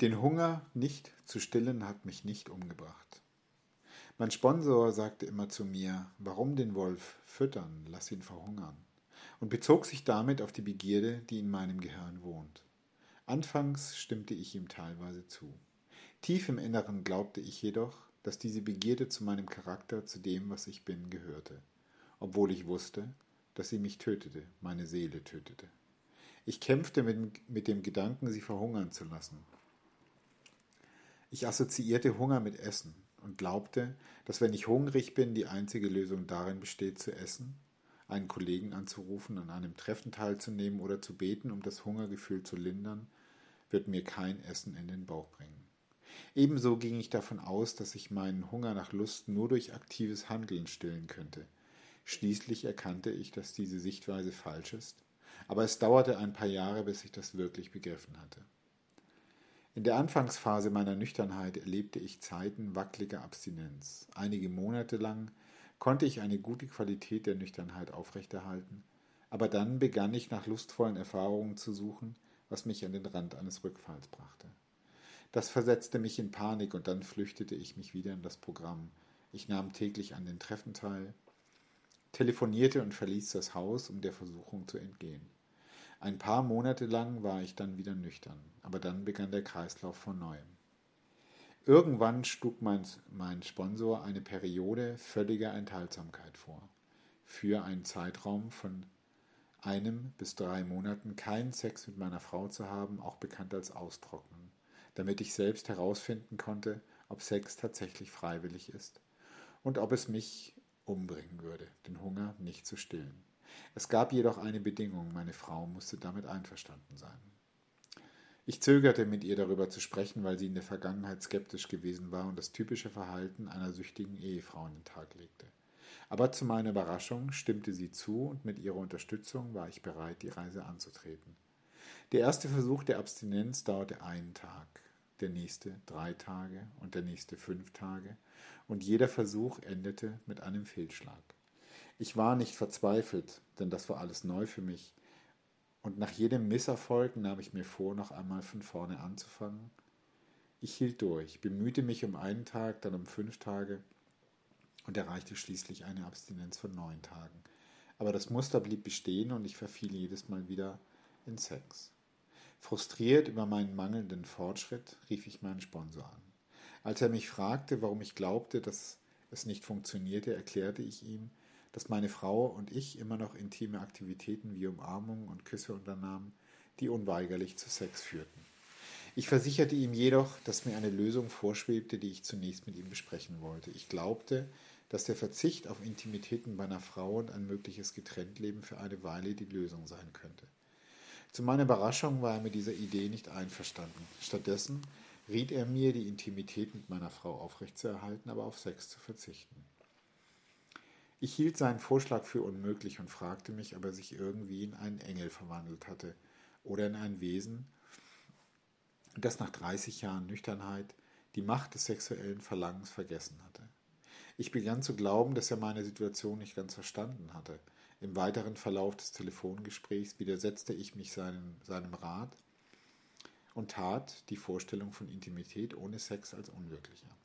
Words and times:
Den 0.00 0.20
Hunger 0.20 0.66
nicht 0.74 1.12
zu 1.24 1.38
stillen 1.38 1.86
hat 1.86 2.04
mich 2.04 2.24
nicht 2.24 2.50
umgebracht. 2.50 3.22
Mein 4.18 4.32
Sponsor 4.32 4.90
sagte 4.92 5.24
immer 5.24 5.48
zu 5.48 5.64
mir, 5.64 6.10
warum 6.18 6.56
den 6.56 6.74
Wolf 6.74 7.16
füttern, 7.24 7.86
lass 7.88 8.10
ihn 8.10 8.22
verhungern, 8.22 8.76
und 9.38 9.50
bezog 9.50 9.86
sich 9.86 10.02
damit 10.02 10.42
auf 10.42 10.52
die 10.52 10.62
Begierde, 10.62 11.18
die 11.30 11.38
in 11.38 11.48
meinem 11.48 11.80
Gehirn 11.80 12.22
wohnt. 12.22 12.62
Anfangs 13.26 13.96
stimmte 13.96 14.34
ich 14.34 14.56
ihm 14.56 14.68
teilweise 14.68 15.28
zu. 15.28 15.54
Tief 16.22 16.48
im 16.48 16.58
Inneren 16.58 17.04
glaubte 17.04 17.40
ich 17.40 17.62
jedoch, 17.62 17.96
dass 18.24 18.38
diese 18.38 18.62
Begierde 18.62 19.08
zu 19.08 19.22
meinem 19.22 19.46
Charakter, 19.46 20.04
zu 20.04 20.18
dem, 20.18 20.50
was 20.50 20.66
ich 20.66 20.84
bin, 20.84 21.08
gehörte, 21.08 21.62
obwohl 22.18 22.50
ich 22.50 22.66
wusste, 22.66 23.08
dass 23.54 23.68
sie 23.68 23.78
mich 23.78 23.98
tötete, 23.98 24.42
meine 24.60 24.86
Seele 24.86 25.22
tötete. 25.22 25.68
Ich 26.46 26.58
kämpfte 26.58 27.04
mit, 27.04 27.48
mit 27.48 27.68
dem 27.68 27.82
Gedanken, 27.82 28.28
sie 28.28 28.40
verhungern 28.40 28.90
zu 28.90 29.04
lassen. 29.04 29.38
Ich 31.34 31.48
assoziierte 31.48 32.16
Hunger 32.16 32.38
mit 32.38 32.60
Essen 32.60 32.94
und 33.20 33.38
glaubte, 33.38 33.96
dass 34.24 34.40
wenn 34.40 34.54
ich 34.54 34.68
hungrig 34.68 35.14
bin, 35.14 35.34
die 35.34 35.46
einzige 35.46 35.88
Lösung 35.88 36.28
darin 36.28 36.60
besteht, 36.60 37.00
zu 37.00 37.10
essen, 37.10 37.56
einen 38.06 38.28
Kollegen 38.28 38.72
anzurufen, 38.72 39.38
an 39.38 39.50
einem 39.50 39.76
Treffen 39.76 40.12
teilzunehmen 40.12 40.78
oder 40.78 41.02
zu 41.02 41.16
beten, 41.16 41.50
um 41.50 41.60
das 41.60 41.84
Hungergefühl 41.84 42.44
zu 42.44 42.54
lindern, 42.54 43.08
wird 43.68 43.88
mir 43.88 44.04
kein 44.04 44.44
Essen 44.44 44.76
in 44.76 44.86
den 44.86 45.06
Bauch 45.06 45.28
bringen. 45.30 45.66
Ebenso 46.36 46.76
ging 46.76 47.00
ich 47.00 47.10
davon 47.10 47.40
aus, 47.40 47.74
dass 47.74 47.96
ich 47.96 48.12
meinen 48.12 48.52
Hunger 48.52 48.72
nach 48.72 48.92
Lust 48.92 49.26
nur 49.26 49.48
durch 49.48 49.74
aktives 49.74 50.28
Handeln 50.28 50.68
stillen 50.68 51.08
könnte. 51.08 51.48
Schließlich 52.04 52.64
erkannte 52.64 53.10
ich, 53.10 53.32
dass 53.32 53.52
diese 53.52 53.80
Sichtweise 53.80 54.30
falsch 54.30 54.72
ist 54.72 55.04
aber 55.48 55.64
es 55.64 55.78
dauerte 55.78 56.18
ein 56.18 56.32
paar 56.32 56.46
Jahre, 56.46 56.84
bis 56.84 57.04
ich 57.04 57.12
das 57.12 57.36
wirklich 57.36 57.70
begriffen 57.70 58.20
hatte. 58.20 58.40
In 59.76 59.82
der 59.82 59.96
Anfangsphase 59.96 60.70
meiner 60.70 60.94
Nüchternheit 60.94 61.56
erlebte 61.56 61.98
ich 61.98 62.20
Zeiten 62.20 62.76
wackeliger 62.76 63.22
Abstinenz. 63.22 64.06
Einige 64.14 64.48
Monate 64.48 64.96
lang 64.96 65.32
konnte 65.80 66.06
ich 66.06 66.20
eine 66.20 66.38
gute 66.38 66.68
Qualität 66.68 67.26
der 67.26 67.34
Nüchternheit 67.34 67.92
aufrechterhalten, 67.92 68.84
aber 69.30 69.48
dann 69.48 69.80
begann 69.80 70.14
ich 70.14 70.30
nach 70.30 70.46
lustvollen 70.46 70.96
Erfahrungen 70.96 71.56
zu 71.56 71.72
suchen, 71.72 72.14
was 72.48 72.66
mich 72.66 72.84
an 72.84 72.92
den 72.92 73.04
Rand 73.04 73.34
eines 73.34 73.64
Rückfalls 73.64 74.06
brachte. 74.06 74.46
Das 75.32 75.48
versetzte 75.48 75.98
mich 75.98 76.20
in 76.20 76.30
Panik 76.30 76.72
und 76.74 76.86
dann 76.86 77.02
flüchtete 77.02 77.56
ich 77.56 77.76
mich 77.76 77.94
wieder 77.94 78.12
in 78.12 78.22
das 78.22 78.36
Programm. 78.36 78.92
Ich 79.32 79.48
nahm 79.48 79.72
täglich 79.72 80.14
an 80.14 80.24
den 80.24 80.38
Treffen 80.38 80.74
teil, 80.74 81.14
telefonierte 82.12 82.80
und 82.80 82.94
verließ 82.94 83.32
das 83.32 83.54
Haus, 83.54 83.90
um 83.90 84.00
der 84.00 84.12
Versuchung 84.12 84.68
zu 84.68 84.78
entgehen. 84.78 85.33
Ein 86.04 86.18
paar 86.18 86.42
Monate 86.42 86.84
lang 86.84 87.22
war 87.22 87.40
ich 87.40 87.54
dann 87.54 87.78
wieder 87.78 87.94
nüchtern, 87.94 88.38
aber 88.60 88.78
dann 88.78 89.06
begann 89.06 89.30
der 89.30 89.42
Kreislauf 89.42 89.96
von 89.96 90.18
neuem. 90.18 90.58
Irgendwann 91.64 92.24
schlug 92.24 92.60
mein, 92.60 92.86
mein 93.10 93.42
Sponsor 93.42 94.04
eine 94.04 94.20
Periode 94.20 94.98
völliger 94.98 95.54
Enthaltsamkeit 95.54 96.36
vor. 96.36 96.60
Für 97.24 97.64
einen 97.64 97.86
Zeitraum 97.86 98.50
von 98.50 98.84
einem 99.62 100.12
bis 100.18 100.34
drei 100.34 100.62
Monaten 100.62 101.16
keinen 101.16 101.54
Sex 101.54 101.86
mit 101.86 101.96
meiner 101.96 102.20
Frau 102.20 102.48
zu 102.48 102.68
haben, 102.68 103.00
auch 103.00 103.16
bekannt 103.16 103.54
als 103.54 103.70
Austrocknen, 103.70 104.50
damit 104.96 105.22
ich 105.22 105.32
selbst 105.32 105.70
herausfinden 105.70 106.36
konnte, 106.36 106.82
ob 107.08 107.22
Sex 107.22 107.56
tatsächlich 107.56 108.10
freiwillig 108.10 108.68
ist 108.68 109.00
und 109.62 109.78
ob 109.78 109.90
es 109.90 110.08
mich 110.08 110.52
umbringen 110.84 111.40
würde, 111.42 111.66
den 111.86 112.02
Hunger 112.02 112.34
nicht 112.40 112.66
zu 112.66 112.76
stillen. 112.76 113.24
Es 113.74 113.88
gab 113.88 114.12
jedoch 114.12 114.38
eine 114.38 114.60
Bedingung, 114.60 115.12
meine 115.12 115.32
Frau 115.32 115.66
musste 115.66 115.96
damit 115.96 116.26
einverstanden 116.26 116.96
sein. 116.96 117.18
Ich 118.46 118.60
zögerte 118.60 119.06
mit 119.06 119.24
ihr 119.24 119.36
darüber 119.36 119.70
zu 119.70 119.80
sprechen, 119.80 120.22
weil 120.22 120.38
sie 120.38 120.46
in 120.46 120.54
der 120.54 120.62
Vergangenheit 120.62 121.22
skeptisch 121.22 121.68
gewesen 121.68 122.12
war 122.12 122.26
und 122.26 122.36
das 122.38 122.52
typische 122.52 122.90
Verhalten 122.90 123.48
einer 123.48 123.72
süchtigen 123.72 124.18
Ehefrau 124.18 124.64
an 124.66 124.74
den 124.74 124.84
Tag 124.84 125.14
legte. 125.14 125.46
Aber 126.10 126.30
zu 126.30 126.44
meiner 126.44 126.70
Überraschung 126.70 127.32
stimmte 127.32 127.72
sie 127.72 127.90
zu 127.90 128.26
und 128.26 128.44
mit 128.44 128.58
ihrer 128.58 128.76
Unterstützung 128.76 129.54
war 129.54 129.68
ich 129.68 129.82
bereit, 129.82 130.20
die 130.22 130.28
Reise 130.28 130.64
anzutreten. 130.64 131.36
Der 132.12 132.20
erste 132.20 132.48
Versuch 132.48 132.84
der 132.84 132.98
Abstinenz 132.98 133.64
dauerte 133.64 134.02
einen 134.02 134.34
Tag, 134.34 134.68
der 135.20 135.30
nächste 135.30 135.80
drei 135.86 136.12
Tage 136.12 136.66
und 136.80 136.94
der 136.94 137.02
nächste 137.02 137.36
fünf 137.36 137.72
Tage, 137.72 138.16
und 138.68 138.84
jeder 138.84 139.08
Versuch 139.08 139.58
endete 139.60 140.18
mit 140.26 140.42
einem 140.42 140.66
Fehlschlag. 140.66 141.22
Ich 141.98 142.16
war 142.16 142.36
nicht 142.36 142.56
verzweifelt, 142.56 143.40
denn 143.58 143.70
das 143.70 143.88
war 143.88 143.98
alles 143.98 144.24
neu 144.24 144.46
für 144.46 144.62
mich. 144.62 144.92
Und 145.82 145.98
nach 145.98 146.10
jedem 146.10 146.48
Misserfolg 146.48 147.16
nahm 147.16 147.38
ich 147.40 147.52
mir 147.52 147.64
vor, 147.64 147.94
noch 147.94 148.10
einmal 148.10 148.42
von 148.42 148.62
vorne 148.62 149.00
anzufangen. 149.00 149.70
Ich 150.60 150.74
hielt 150.74 151.02
durch, 151.02 151.40
bemühte 151.40 151.82
mich 151.82 152.04
um 152.04 152.16
einen 152.16 152.46
Tag, 152.46 152.82
dann 152.82 152.94
um 152.94 153.06
fünf 153.06 153.38
Tage 153.38 153.80
und 154.86 154.96
erreichte 154.96 155.36
schließlich 155.36 155.84
eine 155.84 156.06
Abstinenz 156.06 156.56
von 156.56 156.74
neun 156.74 157.00
Tagen. 157.02 157.42
Aber 157.98 158.12
das 158.12 158.30
Muster 158.30 158.60
blieb 158.60 158.82
bestehen 158.82 159.30
und 159.30 159.44
ich 159.44 159.56
verfiel 159.56 159.92
jedes 159.92 160.28
Mal 160.28 160.48
wieder 160.48 160.78
in 161.26 161.38
Sex. 161.38 161.92
Frustriert 162.58 163.28
über 163.28 163.46
meinen 163.46 163.76
mangelnden 163.76 164.24
Fortschritt 164.24 164.96
rief 165.10 165.26
ich 165.26 165.42
meinen 165.42 165.60
Sponsor 165.60 166.04
an. 166.04 166.22
Als 166.82 167.02
er 167.02 167.08
mich 167.08 167.28
fragte, 167.28 167.82
warum 167.82 168.00
ich 168.00 168.14
glaubte, 168.14 168.60
dass 168.60 168.98
es 169.30 169.46
nicht 169.46 169.64
funktionierte, 169.64 170.34
erklärte 170.34 170.82
ich 170.82 171.02
ihm, 171.02 171.30
dass 171.74 171.88
meine 171.88 172.08
Frau 172.08 172.46
und 172.46 172.70
ich 172.70 173.00
immer 173.00 173.16
noch 173.16 173.34
intime 173.34 173.80
Aktivitäten 173.80 174.54
wie 174.54 174.68
Umarmungen 174.68 175.26
und 175.26 175.44
Küsse 175.44 175.74
unternahmen, 175.74 176.32
die 176.78 176.88
unweigerlich 176.88 177.56
zu 177.56 177.68
Sex 177.68 178.00
führten. 178.00 178.46
Ich 179.16 179.26
versicherte 179.26 179.74
ihm 179.74 179.92
jedoch, 179.92 180.38
dass 180.44 180.66
mir 180.66 180.76
eine 180.76 180.90
Lösung 180.90 181.28
vorschwebte, 181.28 181.98
die 181.98 182.12
ich 182.12 182.22
zunächst 182.22 182.68
mit 182.68 182.76
ihm 182.76 182.88
besprechen 182.88 183.40
wollte. 183.40 183.72
Ich 183.72 183.88
glaubte, 183.88 184.48
dass 184.88 185.02
der 185.02 185.16
Verzicht 185.16 185.66
auf 185.66 185.84
Intimitäten 185.84 186.56
bei 186.56 186.64
einer 186.64 186.78
Frau 186.78 187.16
und 187.16 187.32
ein 187.32 187.48
mögliches 187.48 187.92
Getrenntleben 187.94 188.62
für 188.62 188.78
eine 188.78 189.02
Weile 189.02 189.34
die 189.34 189.44
Lösung 189.44 189.88
sein 189.88 190.12
könnte. 190.12 190.46
Zu 191.32 191.42
meiner 191.42 191.64
Überraschung 191.64 192.22
war 192.22 192.34
er 192.34 192.40
mit 192.40 192.54
dieser 192.54 192.72
Idee 192.72 193.08
nicht 193.08 193.28
einverstanden. 193.28 194.06
Stattdessen 194.20 194.80
riet 195.28 195.50
er 195.50 195.66
mir, 195.66 195.92
die 195.92 196.06
Intimität 196.06 196.72
mit 196.72 196.88
meiner 196.88 197.10
Frau 197.10 197.34
aufrechtzuerhalten, 197.34 198.30
aber 198.30 198.44
auf 198.44 198.60
Sex 198.60 198.90
zu 198.90 199.00
verzichten. 199.00 199.73
Ich 201.24 201.36
hielt 201.36 201.56
seinen 201.56 201.78
Vorschlag 201.78 202.26
für 202.26 202.42
unmöglich 202.42 203.00
und 203.00 203.08
fragte 203.08 203.50
mich, 203.50 203.74
ob 203.76 203.86
er 203.86 203.94
sich 203.94 204.12
irgendwie 204.12 204.62
in 204.62 204.74
einen 204.74 205.00
Engel 205.00 205.30
verwandelt 205.30 205.88
hatte 205.88 206.14
oder 206.64 206.86
in 206.86 206.96
ein 206.96 207.18
Wesen, 207.18 207.64
das 209.16 209.38
nach 209.38 209.48
30 209.48 210.02
Jahren 210.02 210.26
Nüchternheit 210.26 210.94
die 211.34 211.40
Macht 211.40 211.72
des 211.72 211.86
sexuellen 211.86 212.42
Verlangens 212.42 212.90
vergessen 212.90 213.42
hatte. 213.42 213.66
Ich 214.36 214.50
begann 214.50 214.82
zu 214.82 214.94
glauben, 214.94 215.34
dass 215.34 215.50
er 215.50 215.56
meine 215.56 215.82
Situation 215.82 216.40
nicht 216.40 216.56
ganz 216.56 216.74
verstanden 216.74 217.32
hatte. 217.32 217.58
Im 218.02 218.14
weiteren 218.16 218.58
Verlauf 218.58 218.94
des 218.94 219.12
Telefongesprächs 219.12 220.18
widersetzte 220.18 220.74
ich 220.74 220.94
mich 220.94 221.14
seinem, 221.14 221.56
seinem 221.66 221.94
Rat 221.94 222.36
und 223.54 223.70
tat 223.70 224.28
die 224.28 224.36
Vorstellung 224.36 224.92
von 224.92 225.08
Intimität 225.08 225.74
ohne 225.74 225.98
Sex 225.98 226.34
als 226.34 226.50
unwirklich 226.50 227.02
ab. 227.08 227.23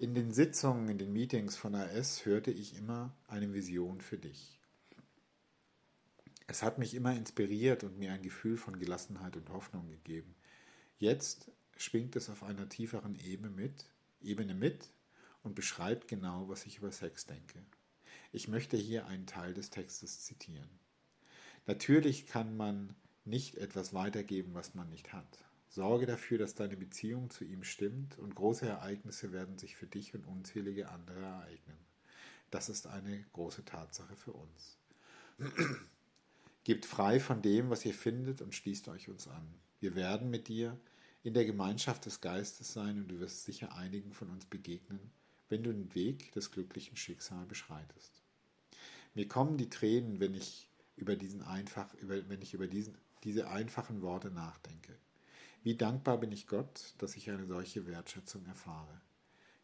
In 0.00 0.14
den 0.14 0.32
Sitzungen, 0.32 0.88
in 0.88 0.98
den 0.98 1.12
Meetings 1.12 1.56
von 1.56 1.74
AS 1.74 2.24
hörte 2.24 2.52
ich 2.52 2.76
immer 2.76 3.16
eine 3.26 3.52
Vision 3.52 4.00
für 4.00 4.16
dich. 4.16 4.60
Es 6.46 6.62
hat 6.62 6.78
mich 6.78 6.94
immer 6.94 7.16
inspiriert 7.16 7.82
und 7.82 7.98
mir 7.98 8.12
ein 8.12 8.22
Gefühl 8.22 8.56
von 8.56 8.78
Gelassenheit 8.78 9.36
und 9.36 9.50
Hoffnung 9.50 9.88
gegeben. 9.88 10.36
Jetzt 10.98 11.50
schwingt 11.76 12.14
es 12.14 12.30
auf 12.30 12.44
einer 12.44 12.68
tieferen 12.68 13.18
Ebene 13.18 13.50
mit, 13.50 13.86
Ebene 14.20 14.54
mit 14.54 14.88
und 15.42 15.56
beschreibt 15.56 16.06
genau, 16.06 16.48
was 16.48 16.64
ich 16.66 16.78
über 16.78 16.92
Sex 16.92 17.26
denke. 17.26 17.60
Ich 18.30 18.46
möchte 18.46 18.76
hier 18.76 19.06
einen 19.08 19.26
Teil 19.26 19.52
des 19.52 19.70
Textes 19.70 20.20
zitieren. 20.20 20.70
Natürlich 21.66 22.28
kann 22.28 22.56
man 22.56 22.94
nicht 23.24 23.56
etwas 23.56 23.94
weitergeben, 23.94 24.54
was 24.54 24.76
man 24.76 24.88
nicht 24.90 25.12
hat. 25.12 25.47
Sorge 25.68 26.06
dafür, 26.06 26.38
dass 26.38 26.54
deine 26.54 26.76
Beziehung 26.76 27.30
zu 27.30 27.44
ihm 27.44 27.62
stimmt 27.62 28.18
und 28.18 28.34
große 28.34 28.66
Ereignisse 28.66 29.32
werden 29.32 29.58
sich 29.58 29.76
für 29.76 29.86
dich 29.86 30.14
und 30.14 30.24
unzählige 30.24 30.88
andere 30.88 31.20
ereignen. 31.20 31.78
Das 32.50 32.68
ist 32.68 32.86
eine 32.86 33.24
große 33.32 33.64
Tatsache 33.64 34.16
für 34.16 34.32
uns. 34.32 34.78
Gebt 36.64 36.86
frei 36.86 37.20
von 37.20 37.42
dem, 37.42 37.70
was 37.70 37.84
ihr 37.84 37.94
findet 37.94 38.40
und 38.40 38.54
schließt 38.54 38.88
euch 38.88 39.08
uns 39.08 39.28
an. 39.28 39.54
Wir 39.80 39.94
werden 39.94 40.30
mit 40.30 40.48
dir 40.48 40.78
in 41.22 41.34
der 41.34 41.44
Gemeinschaft 41.44 42.06
des 42.06 42.20
Geistes 42.20 42.72
sein 42.72 42.98
und 42.98 43.08
du 43.08 43.20
wirst 43.20 43.44
sicher 43.44 43.74
einigen 43.76 44.12
von 44.12 44.30
uns 44.30 44.46
begegnen, 44.46 44.98
wenn 45.48 45.62
du 45.62 45.72
den 45.72 45.94
Weg 45.94 46.32
des 46.32 46.50
glücklichen 46.50 46.96
Schicksals 46.96 47.46
beschreitest. 47.46 48.22
Mir 49.14 49.28
kommen 49.28 49.58
die 49.58 49.70
Tränen, 49.70 50.20
wenn 50.20 50.34
ich 50.34 50.68
über 50.96 51.16
diesen 51.16 51.42
einfach, 51.42 51.92
über, 51.94 52.28
wenn 52.28 52.42
ich 52.42 52.54
über 52.54 52.66
diesen, 52.66 52.96
diese 53.24 53.48
einfachen 53.48 54.02
Worte 54.02 54.30
nachdenke. 54.30 54.96
Wie 55.64 55.74
dankbar 55.74 56.18
bin 56.18 56.30
ich 56.30 56.46
Gott, 56.46 56.94
dass 56.98 57.16
ich 57.16 57.28
eine 57.30 57.46
solche 57.46 57.84
Wertschätzung 57.86 58.46
erfahre. 58.46 59.00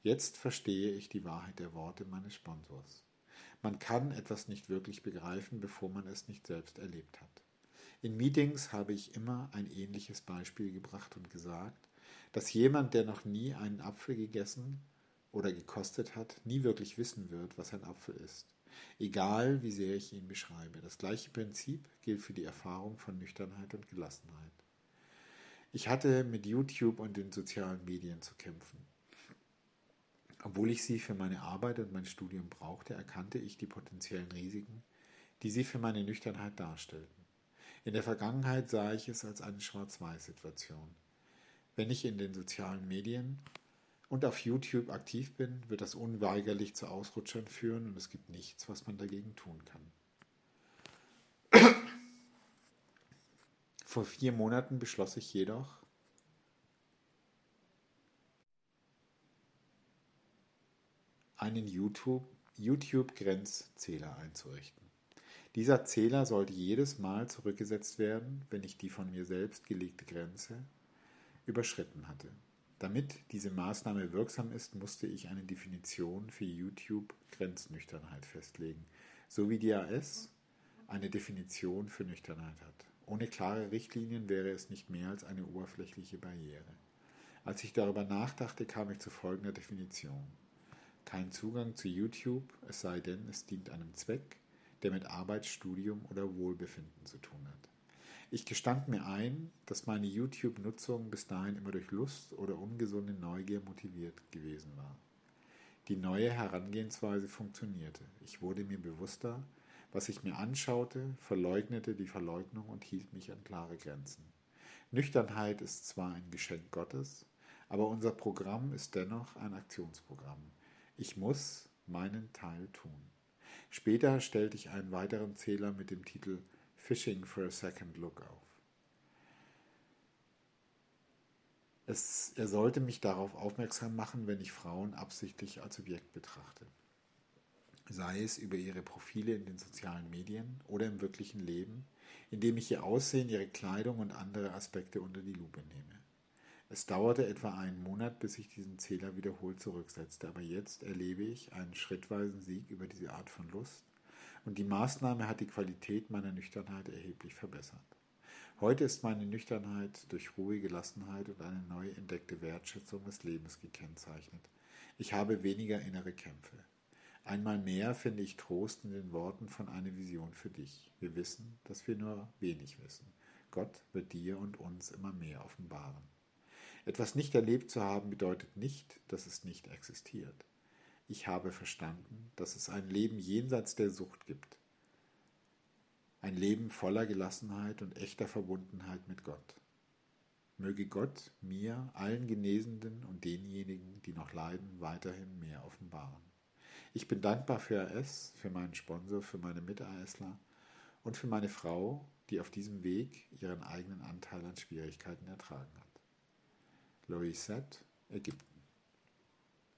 Jetzt 0.03 0.37
verstehe 0.37 0.91
ich 0.91 1.09
die 1.09 1.25
Wahrheit 1.25 1.61
der 1.61 1.73
Worte 1.73 2.05
meines 2.05 2.35
Sponsors. 2.35 3.05
Man 3.63 3.79
kann 3.79 4.11
etwas 4.11 4.49
nicht 4.49 4.69
wirklich 4.69 5.05
begreifen, 5.05 5.61
bevor 5.61 5.89
man 5.89 6.07
es 6.09 6.27
nicht 6.27 6.49
selbst 6.49 6.79
erlebt 6.79 7.21
hat. 7.21 7.43
In 8.03 8.17
Meetings 8.17 8.73
habe 8.73 8.93
ich 8.93 9.15
immer 9.15 9.49
ein 9.53 9.71
ähnliches 9.71 10.21
Beispiel 10.21 10.73
gebracht 10.73 11.17
und 11.17 11.31
gesagt, 11.31 11.89
dass 12.33 12.53
jemand, 12.53 12.93
der 12.93 13.05
noch 13.05 13.25
nie 13.25 13.55
einen 13.55 13.81
Apfel 13.81 14.17
gegessen 14.17 14.81
oder 15.31 15.53
gekostet 15.53 16.17
hat, 16.17 16.41
nie 16.45 16.65
wirklich 16.65 16.99
wissen 16.99 17.31
wird, 17.31 17.57
was 17.57 17.73
ein 17.73 17.85
Apfel 17.85 18.17
ist. 18.17 18.47
Egal, 18.99 19.63
wie 19.63 19.71
sehr 19.71 19.95
ich 19.95 20.13
ihn 20.13 20.27
beschreibe. 20.27 20.81
Das 20.83 20.99
gleiche 20.99 21.31
Prinzip 21.31 21.89
gilt 22.03 22.21
für 22.21 22.33
die 22.33 22.45
Erfahrung 22.45 22.99
von 22.99 23.17
Nüchternheit 23.17 23.73
und 23.75 23.89
Gelassenheit. 23.89 24.53
Ich 25.77 25.89
hatte 25.89 26.23
mit 26.23 26.47
YouTube 26.47 27.01
und 27.01 27.17
den 27.17 27.33
sozialen 27.33 27.85
Medien 27.85 28.23
zu 28.23 28.37
kämpfen. 28.37 28.79
Obwohl 30.45 30.71
ich 30.71 30.85
sie 30.85 31.01
für 31.01 31.17
meine 31.17 31.43
Arbeit 31.43 31.81
und 31.81 31.93
mein 31.93 32.05
Studium 32.05 32.49
brauchte, 32.49 32.95
erkannte 32.95 33.39
ich 33.39 33.59
die 33.59 33.67
potenziellen 33.67 34.31
Risiken, 34.31 34.85
die 35.43 35.51
sie 35.51 35.65
für 35.65 35.81
meine 35.81 36.05
Nüchternheit 36.05 36.61
darstellten. 36.61 37.25
In 37.85 37.93
der 37.93 38.05
Vergangenheit 38.05 38.71
sah 38.71 38.93
ich 38.93 39.09
es 39.09 39.25
als 39.25 39.41
eine 39.41 39.61
Schwarz-Weiß-Situation. 39.61 40.95
Wenn 41.75 41.91
ich 41.91 42.05
in 42.05 42.19
den 42.19 42.35
sozialen 42.35 42.87
Medien 42.87 43.41
und 44.09 44.25
auf 44.25 44.39
YouTube 44.45 44.91
aktiv 44.91 45.35
bin, 45.35 45.61
wird 45.67 45.81
das 45.81 45.97
unweigerlich 45.97 46.77
zu 46.77 46.87
Ausrutschern 46.87 47.49
führen 47.49 47.89
und 47.89 47.97
es 47.97 48.11
gibt 48.11 48.29
nichts, 48.29 48.69
was 48.69 48.87
man 48.87 48.97
dagegen 48.97 49.35
tun 49.35 49.61
kann. 49.65 49.91
Vor 53.95 54.05
vier 54.05 54.33
Monaten 54.33 54.81
beschloss 54.81 55.17
ich 55.17 55.33
jedoch, 55.33 55.81
einen 61.37 61.69
YouTube-Grenzzähler 61.69 64.19
einzurichten. 64.19 64.83
Dieser 65.55 65.85
Zähler 65.85 66.27
sollte 66.27 66.53
jedes 66.53 66.99
Mal 66.99 67.31
zurückgesetzt 67.31 68.01
werden, 68.01 68.45
wenn 68.51 68.65
ich 68.65 68.77
die 68.77 68.91
von 68.91 69.13
mir 69.13 69.25
selbst 69.25 69.65
gelegte 69.65 70.05
Grenze 70.05 70.65
überschritten 71.47 72.09
hatte. 72.09 72.33
Damit 72.81 73.15
diese 73.31 73.53
Maßnahme 73.53 74.13
wirksam 74.13 74.51
ist, 74.51 74.75
musste 74.75 75.07
ich 75.07 75.29
eine 75.29 75.45
Definition 75.45 76.31
für 76.31 76.47
YouTube 76.47 77.15
Grenznüchternheit 77.31 78.27
festlegen, 78.27 78.85
so 79.29 79.51
wie 79.51 79.61
die 79.61 79.73
AS 79.73 80.31
eine 80.89 81.11
Definition 81.11 81.89
für 81.89 82.03
Nüchternheit 82.03 82.61
hat. 82.61 82.94
Ohne 83.07 83.27
klare 83.27 83.71
Richtlinien 83.71 84.29
wäre 84.29 84.51
es 84.51 84.71
nicht 84.71 84.91
mehr 84.91 85.11
als 85.11 85.25
eine 85.25 85.45
oberflächliche 85.45 86.19
Barriere. 86.19 86.65
Als 87.45 87.63
ich 87.63 87.73
darüber 87.73 88.05
nachdachte, 88.05 88.65
kam 88.65 88.91
ich 88.91 89.01
zu 89.01 89.11
folgender 89.11 89.53
Definition. 89.53 90.25
Kein 91.05 91.31
Zugang 91.31 91.77
zu 91.77 91.89
YouTube, 91.89 92.51
es 92.69 92.81
sei 92.81 93.01
denn, 93.01 93.29
es 93.29 93.45
dient 93.45 93.69
einem 93.69 93.95
Zweck, 93.95 94.39
der 94.83 94.91
mit 94.91 95.07
Arbeit, 95.07 95.45
Studium 95.45 96.05
oder 96.11 96.37
Wohlbefinden 96.37 97.05
zu 97.05 97.19
tun 97.19 97.47
hat. 97.47 97.69
Ich 98.31 98.47
gestand 98.47 98.89
mir 98.89 99.05
ein, 99.07 99.51
dass 99.67 99.87
meine 99.87 100.07
YouTube-Nutzung 100.07 101.11
bis 101.11 101.27
dahin 101.27 101.57
immer 101.57 101.71
durch 101.71 101.91
Lust 101.91 102.33
oder 102.33 102.59
ungesunde 102.59 103.13
Neugier 103.13 103.61
motiviert 103.61 104.33
gewesen 104.33 104.73
war. 104.77 104.97
Die 105.89 105.97
neue 105.97 106.33
Herangehensweise 106.33 107.29
funktionierte. 107.29 108.03
Ich 108.25 108.41
wurde 108.41 108.65
mir 108.65 108.79
bewusster, 108.79 109.43
was 109.95 110.09
ich 110.09 110.25
mir 110.25 110.37
anschaute, 110.37 111.15
verleugnete 111.21 111.95
die 111.95 112.09
Verleugnung 112.09 112.69
und 112.69 112.83
hielt 112.83 113.13
mich 113.13 113.31
an 113.31 113.43
klare 113.45 113.77
Grenzen. 113.77 114.25
Nüchternheit 114.91 115.63
ist 115.63 115.87
zwar 115.87 116.15
ein 116.15 116.31
Geschenk 116.33 116.73
Gottes, 116.73 117.25
aber 117.69 117.87
unser 117.87 118.11
Programm 118.11 118.73
ist 118.75 118.97
dennoch 118.97 119.37
ein 119.37 119.55
Aktionsprogramm. 119.55 120.51
Ich 120.97 121.17
muss 121.17 121.69
meinen 121.87 122.29
Teil 122.33 122.69
tun. 122.73 122.91
Später 123.71 124.21
stellte 124.21 124.57
ich 124.57 124.71
einen 124.71 124.91
weiteren 124.91 125.37
Zähler 125.37 125.73
mit 125.73 125.93
dem 125.93 126.05
Titel 126.05 126.43
Fishing 126.77 127.25
for 127.25 127.45
a 127.45 127.51
Second 127.51 127.97
Look 127.97 128.21
auf. 128.23 128.43
Es, 131.87 132.33
er 132.35 132.49
sollte 132.49 132.81
mich 132.81 133.01
darauf 133.01 133.37
aufmerksam 133.37 133.95
machen, 133.95 134.27
wenn 134.27 134.41
ich 134.41 134.51
Frauen 134.51 134.95
absichtlich 134.95 135.63
als 135.63 135.79
Objekt 135.79 136.13
betrachte. 136.13 136.67
Sei 137.89 138.23
es 138.23 138.39
über 138.39 138.57
ihre 138.57 138.83
Profile 138.83 139.35
in 139.35 139.45
den 139.45 139.59
sozialen 139.59 140.09
Medien 140.11 140.61
oder 140.69 140.87
im 140.87 141.01
wirklichen 141.01 141.41
Leben, 141.41 141.85
indem 142.31 142.57
ich 142.57 142.71
ihr 142.71 142.83
Aussehen, 142.83 143.29
ihre 143.29 143.47
Kleidung 143.47 143.99
und 143.99 144.11
andere 144.11 144.53
Aspekte 144.53 145.01
unter 145.01 145.21
die 145.21 145.35
Lupe 145.35 145.61
nehme. 145.61 146.01
Es 146.71 146.87
dauerte 146.87 147.27
etwa 147.27 147.59
einen 147.59 147.83
Monat, 147.83 148.19
bis 148.19 148.39
ich 148.39 148.49
diesen 148.49 148.79
Zähler 148.79 149.17
wiederholt 149.17 149.61
zurücksetzte, 149.61 150.29
aber 150.29 150.41
jetzt 150.41 150.83
erlebe 150.83 151.23
ich 151.23 151.53
einen 151.53 151.75
schrittweisen 151.75 152.41
Sieg 152.41 152.69
über 152.71 152.87
diese 152.87 153.13
Art 153.13 153.31
von 153.31 153.49
Lust 153.51 153.85
und 154.45 154.59
die 154.59 154.65
Maßnahme 154.65 155.29
hat 155.29 155.41
die 155.41 155.47
Qualität 155.47 156.11
meiner 156.11 156.33
Nüchternheit 156.33 156.89
erheblich 156.89 157.35
verbessert. 157.35 157.79
Heute 158.61 158.85
ist 158.85 159.03
meine 159.03 159.27
Nüchternheit 159.27 160.11
durch 160.11 160.37
Ruhe, 160.37 160.61
Gelassenheit 160.61 161.29
und 161.29 161.41
eine 161.43 161.63
neu 161.63 161.89
entdeckte 161.91 162.41
Wertschätzung 162.41 163.05
des 163.05 163.23
Lebens 163.25 163.61
gekennzeichnet. 163.61 164.49
Ich 164.97 165.13
habe 165.13 165.43
weniger 165.43 165.81
innere 165.81 166.13
Kämpfe. 166.13 166.57
Einmal 167.25 167.59
mehr 167.59 167.95
finde 167.95 168.23
ich 168.23 168.37
Trost 168.37 168.85
in 168.85 168.91
den 168.91 169.13
Worten 169.13 169.49
von 169.49 169.69
einer 169.69 169.97
Vision 169.97 170.35
für 170.35 170.51
dich. 170.51 170.93
Wir 171.01 171.17
wissen, 171.17 171.59
dass 171.65 171.87
wir 171.89 171.97
nur 171.97 172.29
wenig 172.41 172.83
wissen. 172.83 173.13
Gott 173.51 173.81
wird 173.93 174.13
dir 174.13 174.39
und 174.39 174.61
uns 174.61 174.91
immer 174.91 175.13
mehr 175.13 175.45
offenbaren. 175.45 176.03
Etwas 176.85 177.15
nicht 177.15 177.35
erlebt 177.35 177.71
zu 177.71 177.81
haben 177.81 178.11
bedeutet 178.11 178.57
nicht, 178.57 179.01
dass 179.09 179.27
es 179.27 179.45
nicht 179.45 179.69
existiert 179.69 180.45
ich 181.09 181.27
habe 181.27 181.53
verstanden, 181.53 182.31
dass 182.37 182.57
es 182.57 182.69
ein 182.69 182.89
Leben 182.89 183.19
jenseits 183.19 183.75
der 183.75 183.91
Sucht 183.91 184.27
gibt. 184.27 184.59
Ein 186.21 186.37
Leben 186.37 186.71
voller 186.71 187.05
Gelassenheit 187.05 187.83
und 187.83 187.97
echter 187.99 188.27
Verbundenheit 188.27 189.07
mit 189.09 189.25
Gott. 189.25 189.55
Möge 190.57 190.87
Gott 190.87 191.33
mir, 191.43 191.91
allen 191.95 192.27
Genesenden 192.27 193.05
und 193.05 193.25
denjenigen, 193.25 194.01
die 194.03 194.13
noch 194.13 194.33
leiden, 194.33 194.81
weiterhin 194.81 195.39
mehr 195.39 195.65
offenbaren. 195.67 196.23
Ich 196.97 197.09
bin 197.09 197.21
dankbar 197.21 197.59
für 197.59 197.91
AS, 197.91 198.33
für 198.37 198.51
meinen 198.51 198.73
Sponsor, 198.73 199.21
für 199.21 199.37
meine 199.37 199.61
Mit-ASler 199.61 200.39
und 201.03 201.17
für 201.17 201.27
meine 201.27 201.49
Frau, 201.49 202.07
die 202.31 202.41
auf 202.41 202.51
diesem 202.51 202.85
Weg 202.85 203.27
ihren 203.41 203.65
eigenen 203.65 204.01
Anteil 204.03 204.47
an 204.47 204.57
Schwierigkeiten 204.57 205.27
ertragen 205.27 205.73
hat. 205.81 206.01
Loisette, 207.09 207.81
Ägypten. 208.11 208.54